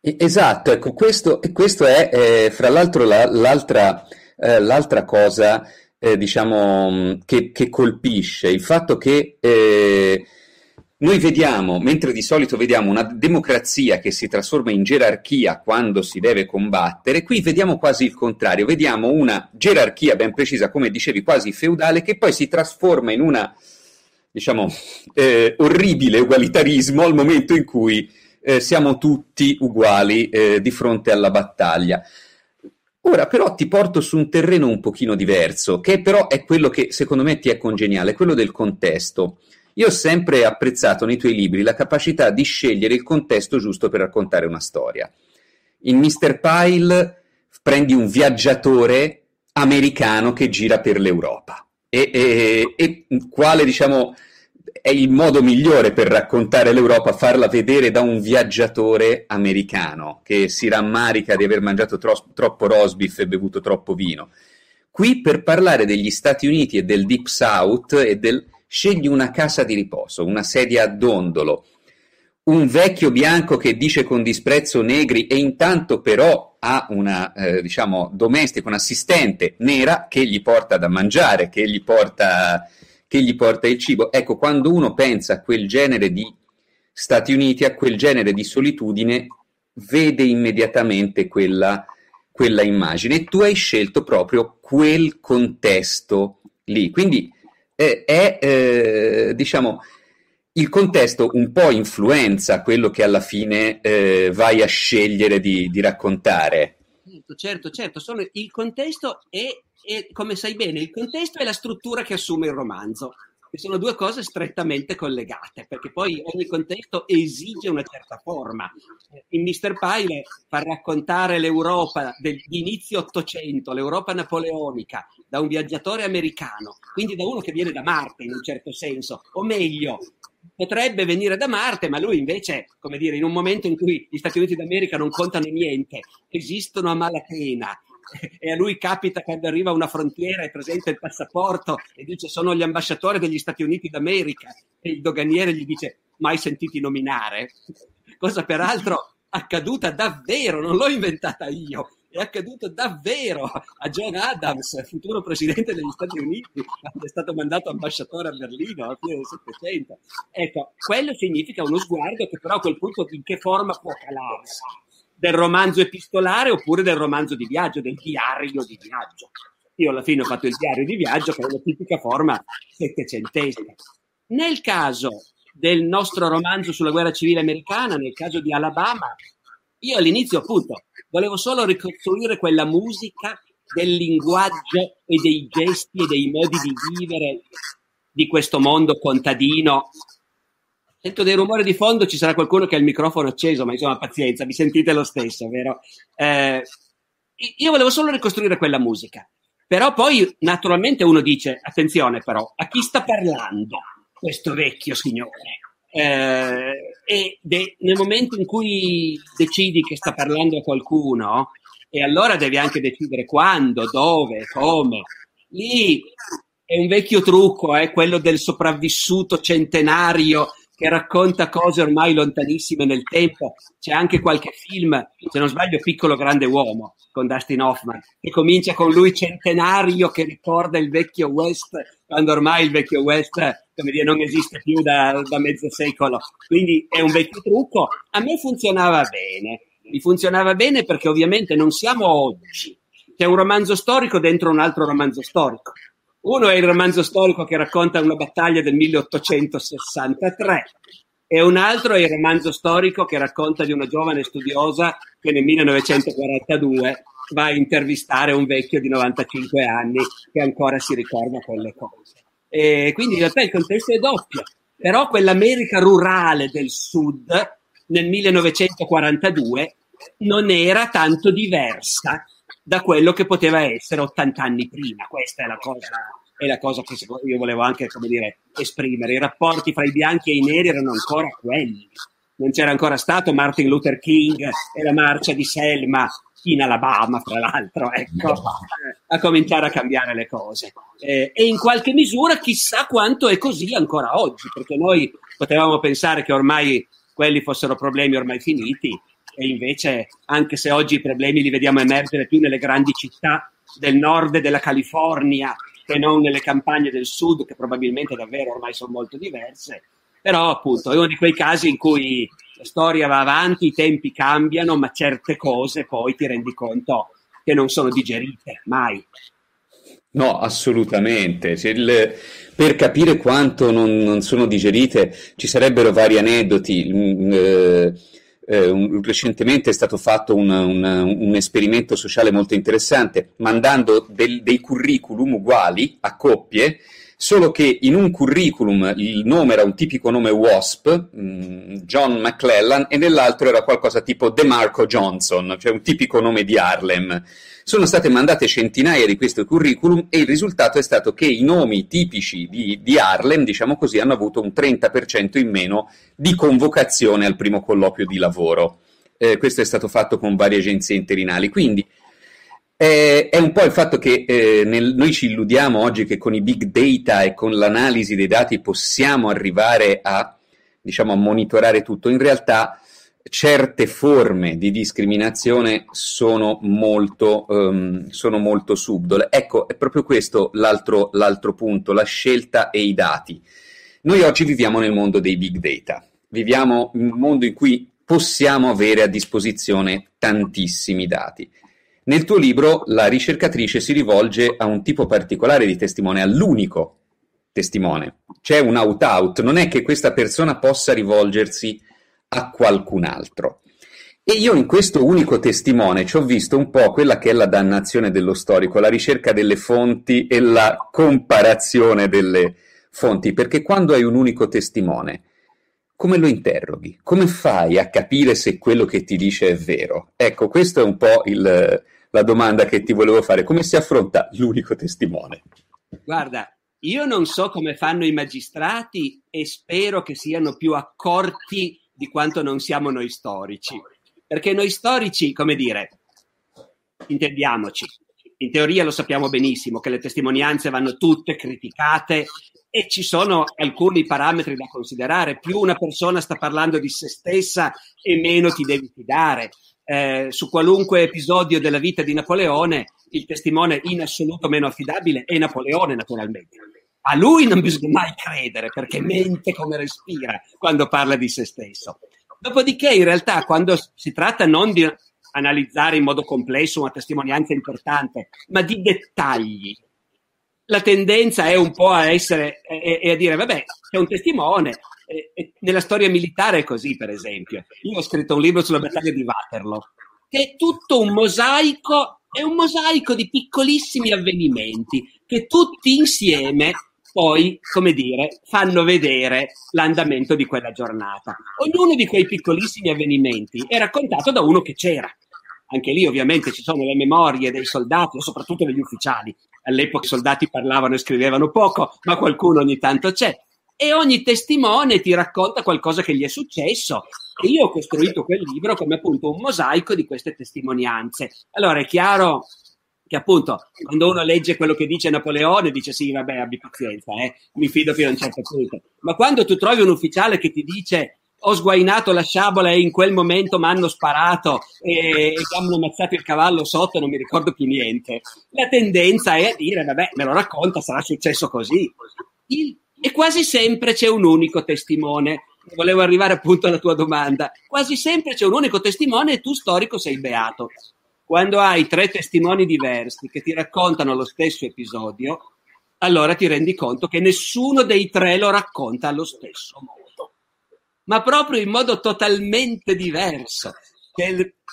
[0.00, 5.66] Esatto, ecco, questo, questo è eh, fra l'altro la, l'altra, eh, l'altra cosa
[5.98, 10.26] eh, diciamo, che, che, colpisce, il fatto che eh,
[11.04, 16.18] noi vediamo, mentre di solito vediamo una democrazia che si trasforma in gerarchia quando si
[16.18, 21.52] deve combattere, qui vediamo quasi il contrario, vediamo una gerarchia ben precisa, come dicevi, quasi
[21.52, 23.54] feudale, che poi si trasforma in una,
[24.30, 24.72] diciamo,
[25.12, 31.30] eh, orribile ugualitarismo al momento in cui eh, siamo tutti uguali eh, di fronte alla
[31.30, 32.02] battaglia.
[33.02, 36.92] Ora però ti porto su un terreno un pochino diverso, che però è quello che
[36.92, 39.36] secondo me ti è congeniale, quello del contesto.
[39.74, 44.00] Io ho sempre apprezzato nei tuoi libri la capacità di scegliere il contesto giusto per
[44.00, 45.10] raccontare una storia.
[45.82, 46.38] In Mr.
[46.40, 47.22] Pyle
[47.62, 54.14] prendi un viaggiatore americano che gira per l'Europa e, e, e quale diciamo
[54.80, 60.68] è il modo migliore per raccontare l'Europa, farla vedere da un viaggiatore americano che si
[60.68, 64.30] rammarica di aver mangiato tro- troppo rosbif e bevuto troppo vino.
[64.90, 69.62] Qui per parlare degli Stati Uniti e del Deep South e del scegli una casa
[69.62, 71.64] di riposo, una sedia a dondolo,
[72.46, 78.10] un vecchio bianco che dice con disprezzo negri e intanto però ha una, eh, diciamo,
[78.12, 82.68] domestica, un'assistente nera che gli porta da mangiare, che gli porta
[83.06, 84.10] che gli porta il cibo.
[84.10, 86.26] Ecco, quando uno pensa a quel genere di
[86.92, 89.28] Stati Uniti, a quel genere di solitudine,
[89.74, 91.86] vede immediatamente quella,
[92.32, 96.90] quella immagine e tu hai scelto proprio quel contesto lì.
[96.90, 97.30] Quindi
[97.74, 99.80] eh, è, eh, diciamo,
[100.52, 105.80] il contesto un po' influenza quello che alla fine eh, vai a scegliere di, di
[105.80, 106.78] raccontare.
[107.04, 108.00] Certo, certo, certo.
[108.00, 109.48] Sono, il contesto è
[110.12, 113.12] come sai bene, il contesto è la struttura che assume il romanzo,
[113.54, 118.68] che sono due cose strettamente collegate, perché poi ogni contesto esige una certa forma.
[119.28, 119.78] In Mr.
[119.78, 127.24] Pyle fa raccontare l'Europa di inizio Ottocento, l'Europa napoleonica, da un viaggiatore americano, quindi da
[127.24, 130.00] uno che viene da Marte in un certo senso, o meglio,
[130.56, 134.18] potrebbe venire da Marte, ma lui invece, come dire, in un momento in cui gli
[134.18, 137.70] Stati Uniti d'America non contano niente, esistono a malapena,
[138.38, 142.54] e a lui capita quando arriva una frontiera e presenta il passaporto e dice sono
[142.54, 144.48] gli ambasciatori degli Stati Uniti d'America
[144.80, 147.50] e il doganiere gli dice mai sentiti nominare?
[148.18, 155.20] Cosa peraltro accaduta davvero, non l'ho inventata io, è accaduto davvero a John Adams, futuro
[155.20, 159.98] presidente degli Stati Uniti, quando è stato mandato ambasciatore a Berlino a fine del Settecento.
[160.30, 164.62] Ecco, quello significa uno sguardo che però a quel punto in che forma può calarsi
[165.24, 169.30] del romanzo epistolare oppure del romanzo di viaggio, del diario di viaggio.
[169.76, 173.74] Io alla fine ho fatto il diario di viaggio che è una tipica forma settecentesca.
[174.26, 175.08] Nel caso
[175.54, 179.16] del nostro romanzo sulla guerra civile americana, nel caso di Alabama,
[179.78, 183.40] io all'inizio appunto volevo solo ricostruire quella musica
[183.74, 187.40] del linguaggio e dei gesti e dei modi di vivere
[188.10, 189.88] di questo mondo contadino
[191.06, 193.98] Sento dei rumori di fondo, ci sarà qualcuno che ha il microfono acceso, ma insomma
[193.98, 195.80] pazienza, mi sentite lo stesso, vero?
[196.16, 196.62] Eh,
[197.58, 199.28] io volevo solo ricostruire quella musica,
[199.66, 203.80] però poi naturalmente uno dice, attenzione però, a chi sta parlando
[204.14, 205.58] questo vecchio signore?
[205.90, 206.72] Eh,
[207.04, 211.50] e de- nel momento in cui decidi che sta parlando a qualcuno,
[211.90, 215.02] e allora devi anche decidere quando, dove, come,
[215.48, 216.02] lì
[216.64, 220.48] è un vecchio trucco, è eh, quello del sopravvissuto centenario
[220.84, 223.54] che racconta cose ormai lontanissime nel tempo.
[223.80, 224.94] C'è anche qualche film,
[225.30, 230.24] se non sbaglio, Piccolo Grande Uomo con Dustin Hoffman, che comincia con lui centenario che
[230.24, 233.30] ricorda il vecchio West, quando ormai il vecchio West
[233.74, 236.18] come dire, non esiste più da, da mezzo secolo.
[236.46, 237.88] Quindi è un vecchio trucco.
[238.10, 239.62] A me funzionava bene.
[239.90, 242.78] Mi funzionava bene perché ovviamente non siamo oggi.
[243.16, 245.72] C'è un romanzo storico dentro un altro romanzo storico.
[246.24, 250.64] Uno è il romanzo storico che racconta una battaglia del 1863
[251.26, 255.44] e un altro è il romanzo storico che racconta di una giovane studiosa che nel
[255.44, 257.02] 1942
[257.34, 260.00] va a intervistare un vecchio di 95 anni
[260.32, 262.14] che ancora si ricorda quelle cose.
[262.48, 264.44] E quindi in realtà il contesto è doppio,
[264.76, 267.28] però quell'America rurale del sud
[267.88, 269.76] nel 1942
[270.18, 272.24] non era tanto diversa
[272.66, 275.06] da quello che poteva essere 80 anni prima.
[275.06, 275.88] Questa è la cosa,
[276.36, 279.12] è la cosa che io volevo anche dire, esprimere.
[279.12, 281.88] I rapporti fra i bianchi e i neri erano ancora quelli.
[282.36, 286.08] Non c'era ancora stato Martin Luther King e la marcia di Selma
[286.44, 288.34] in Alabama, fra l'altro, ecco,
[289.06, 290.72] a cominciare a cambiare le cose.
[290.98, 296.22] Eh, e in qualche misura chissà quanto è così ancora oggi, perché noi potevamo pensare
[296.22, 298.90] che ormai quelli fossero problemi ormai finiti,
[299.36, 303.96] e invece, anche se oggi i problemi li vediamo emergere più nelle grandi città del
[303.96, 309.18] nord della California che non nelle campagne del sud, che probabilmente davvero ormai sono molto
[309.18, 309.82] diverse,
[310.22, 314.12] però appunto è uno di quei casi in cui la storia va avanti, i tempi
[314.12, 317.08] cambiano, ma certe cose poi ti rendi conto
[317.44, 319.04] che non sono digerite mai.
[320.12, 321.50] No, assolutamente.
[321.50, 322.14] Il,
[322.54, 326.90] per capire quanto non, non, sono digerite ci sarebbero vari aneddoti.
[326.92, 327.92] Mm, eh,
[328.46, 334.42] eh, un, recentemente è stato fatto un, un, un, esperimento sociale molto interessante, mandando del,
[334.42, 336.80] dei curriculum uguali a coppie,
[337.16, 342.86] solo che in un curriculum il nome era un tipico nome WASP, mm, John McClellan,
[342.88, 347.22] e nell'altro era qualcosa tipo DeMarco Johnson, cioè un tipico nome di Harlem.
[347.66, 351.86] Sono state mandate centinaia di questi curriculum e il risultato è stato che i nomi
[351.86, 357.36] tipici di, di Harlem, diciamo così, hanno avuto un 30% in meno di convocazione al
[357.36, 358.80] primo colloquio di lavoro.
[359.16, 361.48] Eh, questo è stato fatto con varie agenzie interinali.
[361.48, 361.86] Quindi
[362.76, 366.34] eh, è un po' il fatto che eh, nel, noi ci illudiamo oggi che con
[366.34, 370.36] i big data e con l'analisi dei dati possiamo arrivare a,
[370.82, 372.10] diciamo, a monitorare tutto.
[372.10, 372.78] In realtà
[373.28, 379.28] certe forme di discriminazione sono molto, um, sono molto subdole.
[379.30, 383.42] Ecco, è proprio questo l'altro, l'altro punto, la scelta e i dati.
[384.02, 388.68] Noi oggi viviamo nel mondo dei big data, viviamo in un mondo in cui possiamo
[388.68, 391.50] avere a disposizione tantissimi dati.
[392.04, 396.98] Nel tuo libro la ricercatrice si rivolge a un tipo particolare di testimone, all'unico
[397.50, 398.16] testimone.
[398.42, 401.80] C'è un out-out, non è che questa persona possa rivolgersi
[402.34, 403.60] a qualcun altro.
[404.26, 407.46] E io in questo unico testimone ci ho visto un po' quella che è la
[407.46, 412.56] dannazione dello storico, la ricerca delle fonti e la comparazione delle
[412.90, 415.24] fonti, perché quando hai un unico testimone,
[415.94, 416.98] come lo interroghi?
[417.02, 420.12] Come fai a capire se quello che ti dice è vero?
[420.16, 423.44] Ecco, questa è un po' il, la domanda che ti volevo fare.
[423.44, 425.42] Come si affronta l'unico testimone?
[426.02, 426.48] Guarda,
[426.80, 432.42] io non so come fanno i magistrati e spero che siano più accorti di quanto
[432.42, 433.80] non siamo noi storici.
[434.26, 436.00] Perché noi storici, come dire,
[437.06, 437.86] intendiamoci,
[438.38, 442.26] in teoria lo sappiamo benissimo che le testimonianze vanno tutte criticate
[442.68, 445.38] e ci sono alcuni parametri da considerare.
[445.38, 449.50] Più una persona sta parlando di se stessa e meno ti devi fidare.
[449.84, 455.38] Eh, su qualunque episodio della vita di Napoleone, il testimone in assoluto meno affidabile è
[455.38, 456.56] Napoleone, naturalmente
[457.06, 461.98] a lui non bisogna mai credere perché mente come respira quando parla di se stesso.
[462.38, 464.90] Dopodiché, in realtà, quando si tratta non di
[465.32, 469.76] analizzare in modo complesso una testimonianza importante, ma di dettagli,
[470.66, 474.80] la tendenza è un po' a essere e a dire, vabbè, c'è un testimone.
[475.06, 477.64] E, e nella storia militare è così, per esempio.
[477.82, 479.90] Io ho scritto un libro sulla battaglia di Waterloo,
[480.26, 486.72] che è tutto un mosaico, è un mosaico di piccolissimi avvenimenti che tutti insieme
[487.14, 491.36] poi, come dire, fanno vedere l'andamento di quella giornata.
[491.58, 495.08] Ognuno di quei piccolissimi avvenimenti è raccontato da uno che c'era.
[495.68, 499.32] Anche lì ovviamente ci sono le memorie dei soldati, soprattutto degli ufficiali.
[499.62, 503.32] All'epoca i soldati parlavano e scrivevano poco, ma qualcuno ogni tanto c'è.
[503.76, 507.04] E ogni testimone ti racconta qualcosa che gli è successo.
[507.40, 511.30] E io ho costruito quel libro come appunto un mosaico di queste testimonianze.
[511.52, 512.44] Allora è chiaro
[513.06, 517.34] che appunto quando uno legge quello che dice Napoleone dice sì vabbè abbi pazienza eh,
[517.54, 518.80] mi fido fino a un certo punto.
[519.00, 522.90] Ma quando tu trovi un ufficiale che ti dice ho sguainato la sciabola e in
[522.90, 527.18] quel momento mi hanno sparato e, e mi hanno ammazzato il cavallo sotto non mi
[527.18, 528.22] ricordo più niente.
[528.50, 531.92] La tendenza è a dire vabbè me lo racconta sarà successo così.
[532.46, 535.42] Il, e quasi sempre c'è un unico testimone.
[535.74, 537.52] Volevo arrivare appunto alla tua domanda.
[537.66, 540.68] Quasi sempre c'è un unico testimone e tu storico sei beato
[541.24, 545.54] quando hai tre testimoni diversi che ti raccontano lo stesso episodio,
[545.98, 550.34] allora ti rendi conto che nessuno dei tre lo racconta allo stesso modo,
[551.04, 553.72] ma proprio in modo totalmente diverso.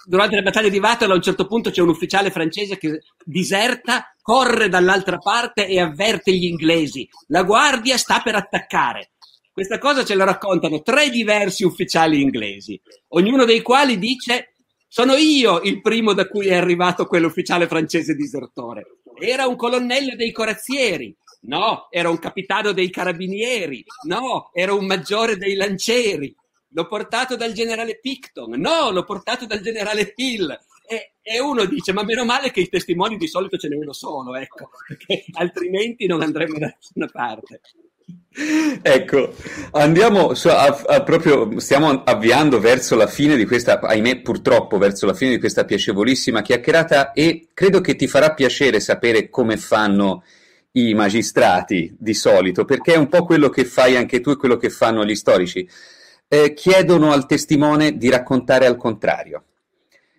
[0.05, 4.13] durante le battaglie di Waterloo a un certo punto c'è un ufficiale francese che diserta,
[4.21, 7.07] corre dall'altra parte e avverte gli inglesi.
[7.27, 9.11] La guardia sta per attaccare.
[9.53, 14.50] Questa cosa ce la raccontano tre diversi ufficiali inglesi, ognuno dei quali dice
[14.93, 18.97] sono io il primo da cui è arrivato quell'ufficiale francese disertore.
[19.17, 21.15] Era un colonnello dei corazzieri.
[21.43, 23.85] No, era un capitano dei carabinieri.
[24.07, 26.35] No, era un maggiore dei lancieri.
[26.73, 28.59] L'ho portato dal generale Picton.
[28.59, 30.59] No, l'ho portato dal generale Hill.
[30.85, 33.93] E, e, uno dice: Ma meno male che i testimoni di solito ce n'è uno
[33.93, 37.61] solo, ecco, perché altrimenti non andremo da nessuna parte.
[38.81, 39.35] Ecco,
[39.71, 45.05] andiamo su, a, a, proprio, stiamo avviando verso la fine di questa, ahimè purtroppo verso
[45.05, 50.23] la fine di questa piacevolissima chiacchierata e credo che ti farà piacere sapere come fanno
[50.73, 54.55] i magistrati di solito, perché è un po' quello che fai anche tu e quello
[54.55, 55.67] che fanno gli storici.
[56.27, 59.43] Eh, chiedono al testimone di raccontare al contrario.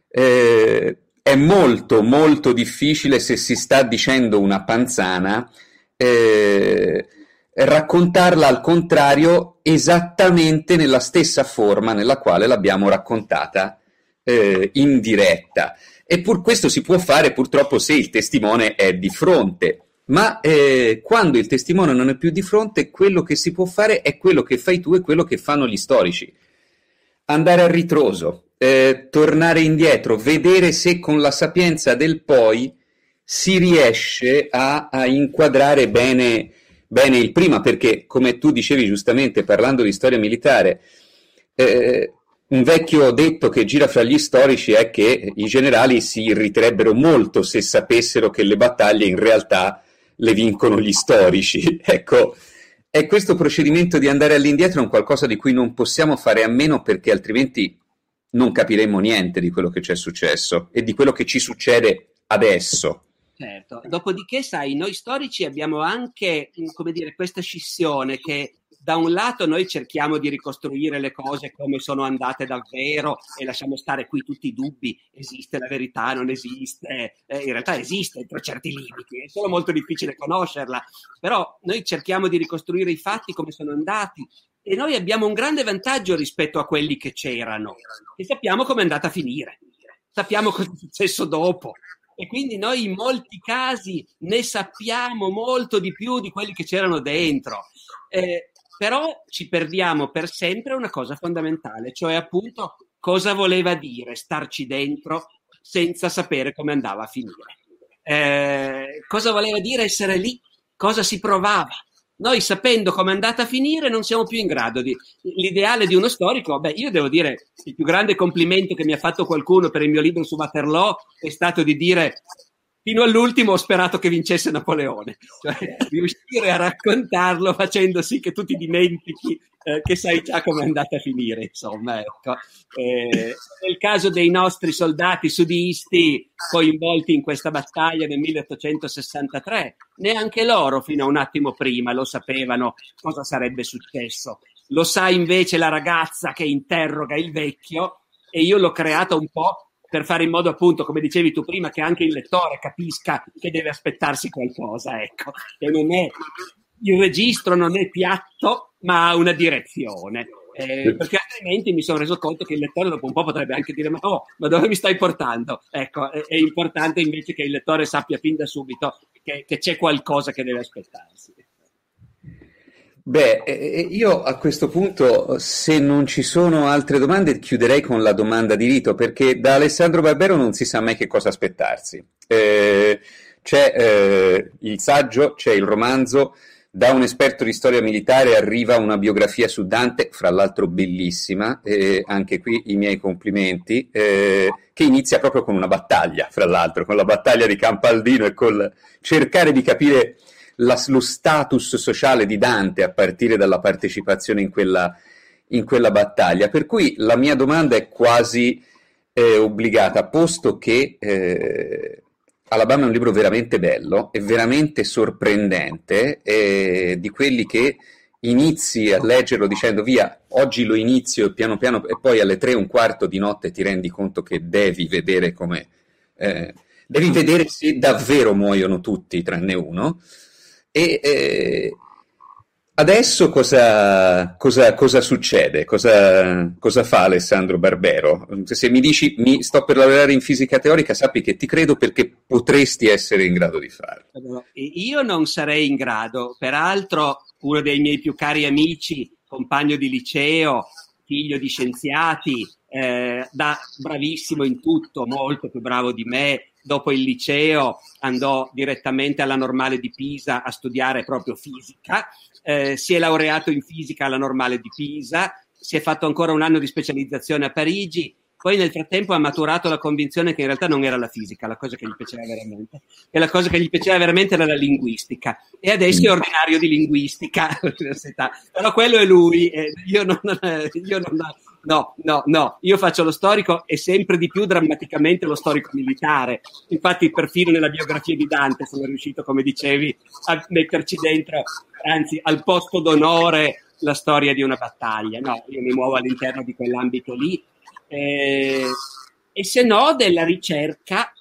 [0.08, 5.50] Eh, è molto molto difficile se si sta dicendo una panzana.
[5.96, 7.06] Eh,
[7.54, 13.78] raccontarla al contrario esattamente nella stessa forma nella quale l'abbiamo raccontata
[14.24, 15.76] eh, in diretta.
[16.04, 21.00] E pur questo si può fare purtroppo se il testimone è di fronte, ma eh,
[21.02, 24.42] quando il testimone non è più di fronte, quello che si può fare è quello
[24.42, 26.32] che fai tu e quello che fanno gli storici.
[27.26, 32.74] Andare a ritroso, eh, tornare indietro, vedere se con la sapienza del poi
[33.24, 36.50] si riesce a, a inquadrare bene
[36.92, 40.82] bene il prima perché, come tu dicevi giustamente parlando di storia militare,
[41.54, 42.12] eh,
[42.48, 47.42] un vecchio detto che gira fra gli storici è che i generali si irriterebbero molto
[47.42, 49.82] se sapessero che le battaglie in realtà
[50.16, 51.80] le vincono gli storici.
[51.82, 52.36] ecco,
[52.90, 56.82] è questo procedimento di andare all'indietro un qualcosa di cui non possiamo fare a meno
[56.82, 57.74] perché altrimenti
[58.32, 62.08] non capiremmo niente di quello che ci è successo e di quello che ci succede
[62.26, 63.04] adesso.
[63.42, 69.12] Certo, dopodiché, sai, noi storici abbiamo anche, mm, come dire, questa scissione che da un
[69.12, 74.22] lato noi cerchiamo di ricostruire le cose come sono andate davvero e lasciamo stare qui
[74.22, 79.22] tutti i dubbi, esiste la verità, non esiste, eh, in realtà esiste entro certi limiti,
[79.24, 80.82] è solo molto difficile conoscerla,
[81.20, 84.26] però noi cerchiamo di ricostruire i fatti come sono andati
[84.62, 87.74] e noi abbiamo un grande vantaggio rispetto a quelli che c'erano,
[88.16, 89.60] e sappiamo come è andata a finire,
[90.10, 91.72] sappiamo cosa è successo dopo,
[92.22, 97.00] e quindi noi in molti casi ne sappiamo molto di più di quelli che c'erano
[97.00, 97.66] dentro.
[98.08, 104.66] Eh, però ci perdiamo per sempre una cosa fondamentale, cioè appunto cosa voleva dire starci
[104.68, 105.30] dentro
[105.60, 107.58] senza sapere come andava a finire.
[108.04, 110.40] Eh, cosa voleva dire essere lì?
[110.76, 111.74] Cosa si provava?
[112.22, 114.96] Noi sapendo come è andata a finire non siamo più in grado di...
[115.22, 118.96] L'ideale di uno storico, beh, io devo dire, il più grande complimento che mi ha
[118.96, 122.22] fatto qualcuno per il mio libro su Waterloo è stato di dire
[122.82, 128.44] fino all'ultimo ho sperato che vincesse Napoleone, cioè riuscire a raccontarlo facendo sì che tu
[128.44, 132.34] ti dimentichi eh, che sai già come è andata a finire, insomma, ecco.
[132.74, 140.80] Eh, nel caso dei nostri soldati sudisti coinvolti in questa battaglia nel 1863, neanche loro
[140.80, 144.40] fino a un attimo prima lo sapevano cosa sarebbe successo.
[144.68, 149.71] Lo sa invece la ragazza che interroga il vecchio e io l'ho creata un po'
[149.92, 153.50] per fare in modo appunto, come dicevi tu prima, che anche il lettore capisca che
[153.50, 156.08] deve aspettarsi qualcosa, ecco, che non è
[156.84, 160.26] il registro non è piatto, ma ha una direzione.
[160.54, 163.74] Eh, perché altrimenti mi sono reso conto che il lettore dopo un po' potrebbe anche
[163.74, 165.62] dire ma, oh, ma dove mi stai portando?
[165.70, 169.76] Ecco, è, è, importante invece che il lettore sappia fin da subito che, che c'è
[169.76, 171.34] qualcosa che deve aspettarsi.
[173.04, 173.42] Beh,
[173.90, 178.66] io a questo punto, se non ci sono altre domande, chiuderei con la domanda di
[178.66, 182.04] rito, perché da Alessandro Barbero non si sa mai che cosa aspettarsi.
[182.28, 183.00] Eh,
[183.42, 186.36] c'è eh, il saggio, c'è il romanzo,
[186.70, 192.04] da un esperto di storia militare arriva una biografia su Dante, fra l'altro bellissima, eh,
[192.06, 196.94] anche qui i miei complimenti, eh, che inizia proprio con una battaglia, fra l'altro, con
[196.94, 200.16] la battaglia di Campaldino e col cercare di capire
[200.56, 204.96] la, lo status sociale di Dante a partire dalla partecipazione in quella,
[205.48, 206.48] in quella battaglia.
[206.48, 208.62] Per cui la mia domanda è quasi
[209.12, 212.02] eh, obbligata, posto che eh,
[212.48, 217.76] Alabama è un libro veramente bello e veramente sorprendente, eh, di quelli che
[218.20, 222.66] inizi a leggerlo dicendo via, oggi lo inizio piano piano e poi alle tre un
[222.66, 225.66] quarto di notte ti rendi conto che devi vedere come...
[226.14, 226.54] Eh,
[226.86, 230.00] devi vedere se davvero muoiono tutti tranne uno
[230.74, 231.76] E eh,
[232.74, 235.66] adesso cosa, cosa, cosa succede?
[235.66, 238.26] Cosa, cosa, fa Alessandro Barbero?
[238.44, 242.10] Se mi dici mi sto per lavorare in fisica teorica, sappi che ti credo perché
[242.26, 244.46] potresti essere in grado di farlo.
[244.54, 250.68] Io non sarei in grado, peraltro uno dei miei più cari amici, compagno di liceo,
[251.04, 257.02] figlio di scienziati, eh, da bravissimo in tutto, molto più bravo di me, dopo il
[257.02, 262.08] liceo andò direttamente alla normale di Pisa a studiare proprio fisica,
[262.42, 266.42] eh, si è laureato in fisica alla normale di Pisa, si è fatto ancora un
[266.42, 270.66] anno di specializzazione a Parigi, poi nel frattempo ha maturato la convinzione che in realtà
[270.66, 273.70] non era la fisica la cosa che gli piaceva veramente, e la cosa che gli
[273.70, 275.38] piaceva veramente era la linguistica.
[275.60, 276.12] E adesso è mm.
[276.12, 278.32] ordinario di linguistica all'università.
[278.50, 280.20] Però quello è lui, eh, io non,
[280.72, 281.18] io non,
[281.62, 286.40] no, no, no, io faccio lo storico e sempre di più drammaticamente lo storico militare.
[286.68, 289.96] Infatti, perfino nella biografia di Dante sono riuscito, come dicevi,
[290.26, 291.42] a metterci dentro,
[291.84, 295.20] anzi, al posto d'onore la storia di una battaglia.
[295.20, 297.42] No, io mi muovo all'interno di quell'ambito lì
[297.88, 298.64] eh,
[299.32, 301.11] e se no della ricerca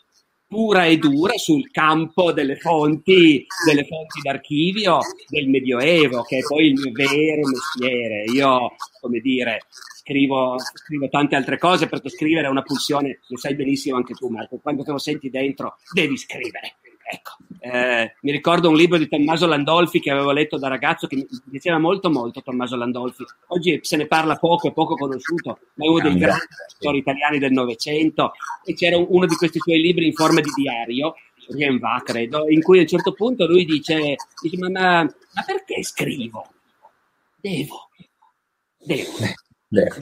[0.52, 4.98] pura e dura sul campo delle fonti, delle fonti d'archivio
[5.30, 8.26] del Medioevo, che è poi il mio vero mestiere.
[8.34, 9.62] Io, come dire,
[9.96, 14.28] scrivo, scrivo tante altre cose perché scrivere è una pulsione, lo sai benissimo anche tu
[14.28, 16.76] Marco, quando te lo senti dentro devi scrivere.
[17.14, 21.18] Ecco, eh, mi ricordo un libro di Tommaso Landolfi che avevo letto da ragazzo che
[21.18, 23.26] mi piaceva molto molto Tommaso Landolfi.
[23.48, 27.38] Oggi se ne parla poco, è poco conosciuto, ma è uno dei grandi scrittori italiani
[27.38, 28.32] del Novecento
[28.64, 31.16] e c'era uno di questi suoi libri in forma di diario,
[31.50, 35.44] Rien va credo, in cui a un certo punto lui dice, dice ma, ma, ma
[35.46, 36.48] perché scrivo?
[37.42, 37.90] Devo,
[38.78, 39.12] devo.
[39.68, 39.98] devo.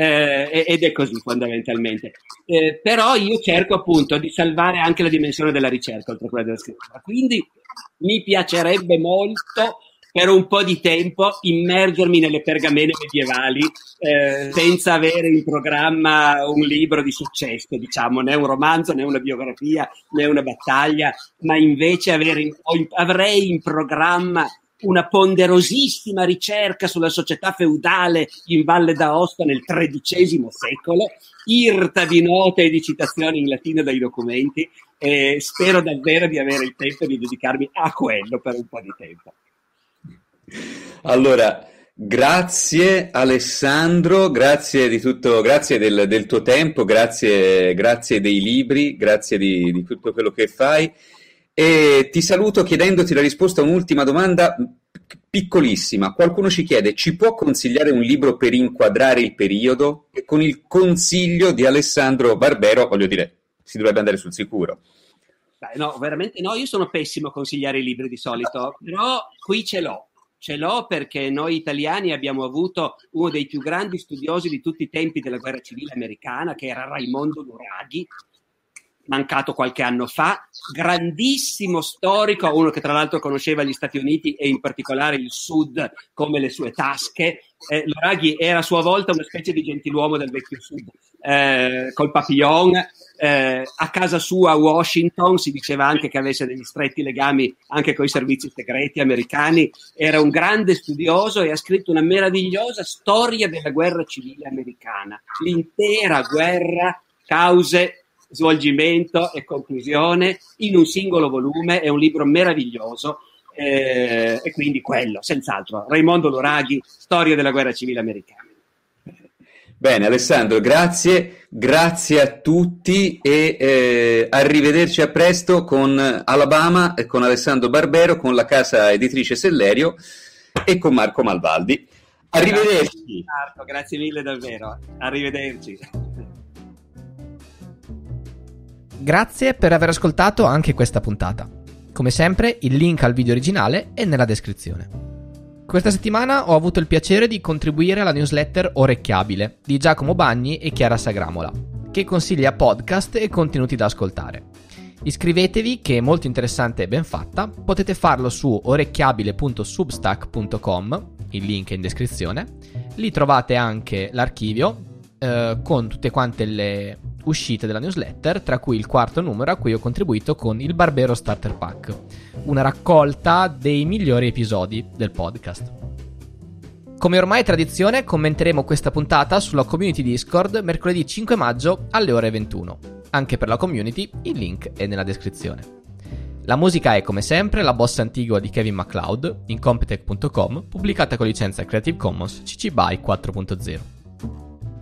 [0.00, 2.12] Eh, ed è così fondamentalmente.
[2.46, 6.44] Eh, però io cerco appunto di salvare anche la dimensione della ricerca oltre a quella
[6.44, 7.00] della scrittura.
[7.00, 7.44] Quindi
[7.98, 9.78] mi piacerebbe molto
[10.12, 13.60] per un po' di tempo immergermi nelle pergamene medievali
[13.98, 19.18] eh, senza avere in programma un libro di successo, diciamo, né un romanzo, né una
[19.18, 22.48] biografia, né una battaglia, ma invece avere,
[22.94, 24.46] avrei in programma
[24.80, 31.06] una ponderosissima ricerca sulla società feudale in Valle d'Aosta nel XIII secolo,
[31.46, 34.68] irta di note e di citazioni in latino dai documenti
[34.98, 38.94] e spero davvero di avere il tempo di dedicarmi a quello per un po' di
[38.96, 39.32] tempo.
[41.02, 48.96] Allora, grazie Alessandro, grazie di tutto, grazie del, del tuo tempo, grazie, grazie, dei libri,
[48.96, 50.92] grazie di, di tutto quello che fai.
[51.60, 54.54] E ti saluto chiedendoti la risposta a un'ultima domanda
[55.28, 56.12] piccolissima.
[56.12, 60.06] Qualcuno ci chiede: ci può consigliare un libro per inquadrare il periodo?
[60.12, 64.82] E con il consiglio di Alessandro Barbero, voglio dire, si dovrebbe andare sul sicuro.
[65.58, 69.64] Beh, no, veramente no, io sono pessimo a consigliare i libri di solito, però qui
[69.64, 70.10] ce l'ho.
[70.38, 74.88] Ce l'ho perché noi italiani abbiamo avuto uno dei più grandi studiosi di tutti i
[74.88, 78.06] tempi della guerra civile americana, che era Raimondo Nuraghi,
[79.08, 84.48] mancato qualche anno fa, grandissimo storico, uno che tra l'altro conosceva gli Stati Uniti e
[84.48, 87.40] in particolare il Sud come le sue tasche.
[87.68, 90.88] Eh, Loraghi era a sua volta una specie di gentiluomo del vecchio Sud,
[91.20, 92.72] eh, col papillon.
[93.20, 97.92] Eh, a casa sua a Washington si diceva anche che avesse degli stretti legami anche
[97.92, 103.48] con i servizi segreti americani, era un grande studioso e ha scritto una meravigliosa storia
[103.48, 111.88] della guerra civile americana, l'intera guerra, cause, svolgimento e conclusione in un singolo volume, è
[111.88, 113.20] un libro meraviglioso
[113.54, 115.86] eh, e quindi quello, senz'altro.
[115.88, 118.46] Raimondo Loraghi, Storia della guerra civile americana.
[119.80, 127.22] Bene, Alessandro, grazie, grazie a tutti e eh, arrivederci a presto con Alabama e con
[127.22, 129.94] Alessandro Barbero, con la casa editrice Sellerio
[130.64, 131.86] e con Marco Malvaldi.
[132.30, 133.04] Arrivederci.
[133.04, 134.78] Grazie, Marco, grazie mille davvero.
[134.98, 135.78] Arrivederci.
[139.00, 141.48] Grazie per aver ascoltato anche questa puntata.
[141.92, 144.88] Come sempre, il link al video originale è nella descrizione.
[145.64, 150.72] Questa settimana ho avuto il piacere di contribuire alla newsletter Orecchiabile di Giacomo Bagni e
[150.72, 151.52] Chiara Sagramola,
[151.92, 154.46] che consiglia podcast e contenuti da ascoltare.
[155.04, 161.74] Iscrivetevi che è molto interessante e ben fatta, potete farlo su orecchiabile.substack.com, il link è
[161.74, 162.46] in descrizione.
[162.96, 164.86] Lì trovate anche l'archivio
[165.18, 169.74] eh, con tutte quante le uscite della newsletter, tra cui il quarto numero a cui
[169.74, 171.96] ho contribuito con il Barbero Starter Pack,
[172.44, 175.72] una raccolta dei migliori episodi del podcast.
[176.98, 182.30] Come ormai è tradizione, commenteremo questa puntata sulla community Discord mercoledì 5 maggio alle ore
[182.30, 182.78] 21.
[183.10, 185.76] Anche per la community il link è nella descrizione.
[186.44, 191.26] La musica è come sempre la bossa antigua di Kevin MacLeod in Competech.com, pubblicata con
[191.26, 193.97] licenza Creative Commons CC BY 4.0.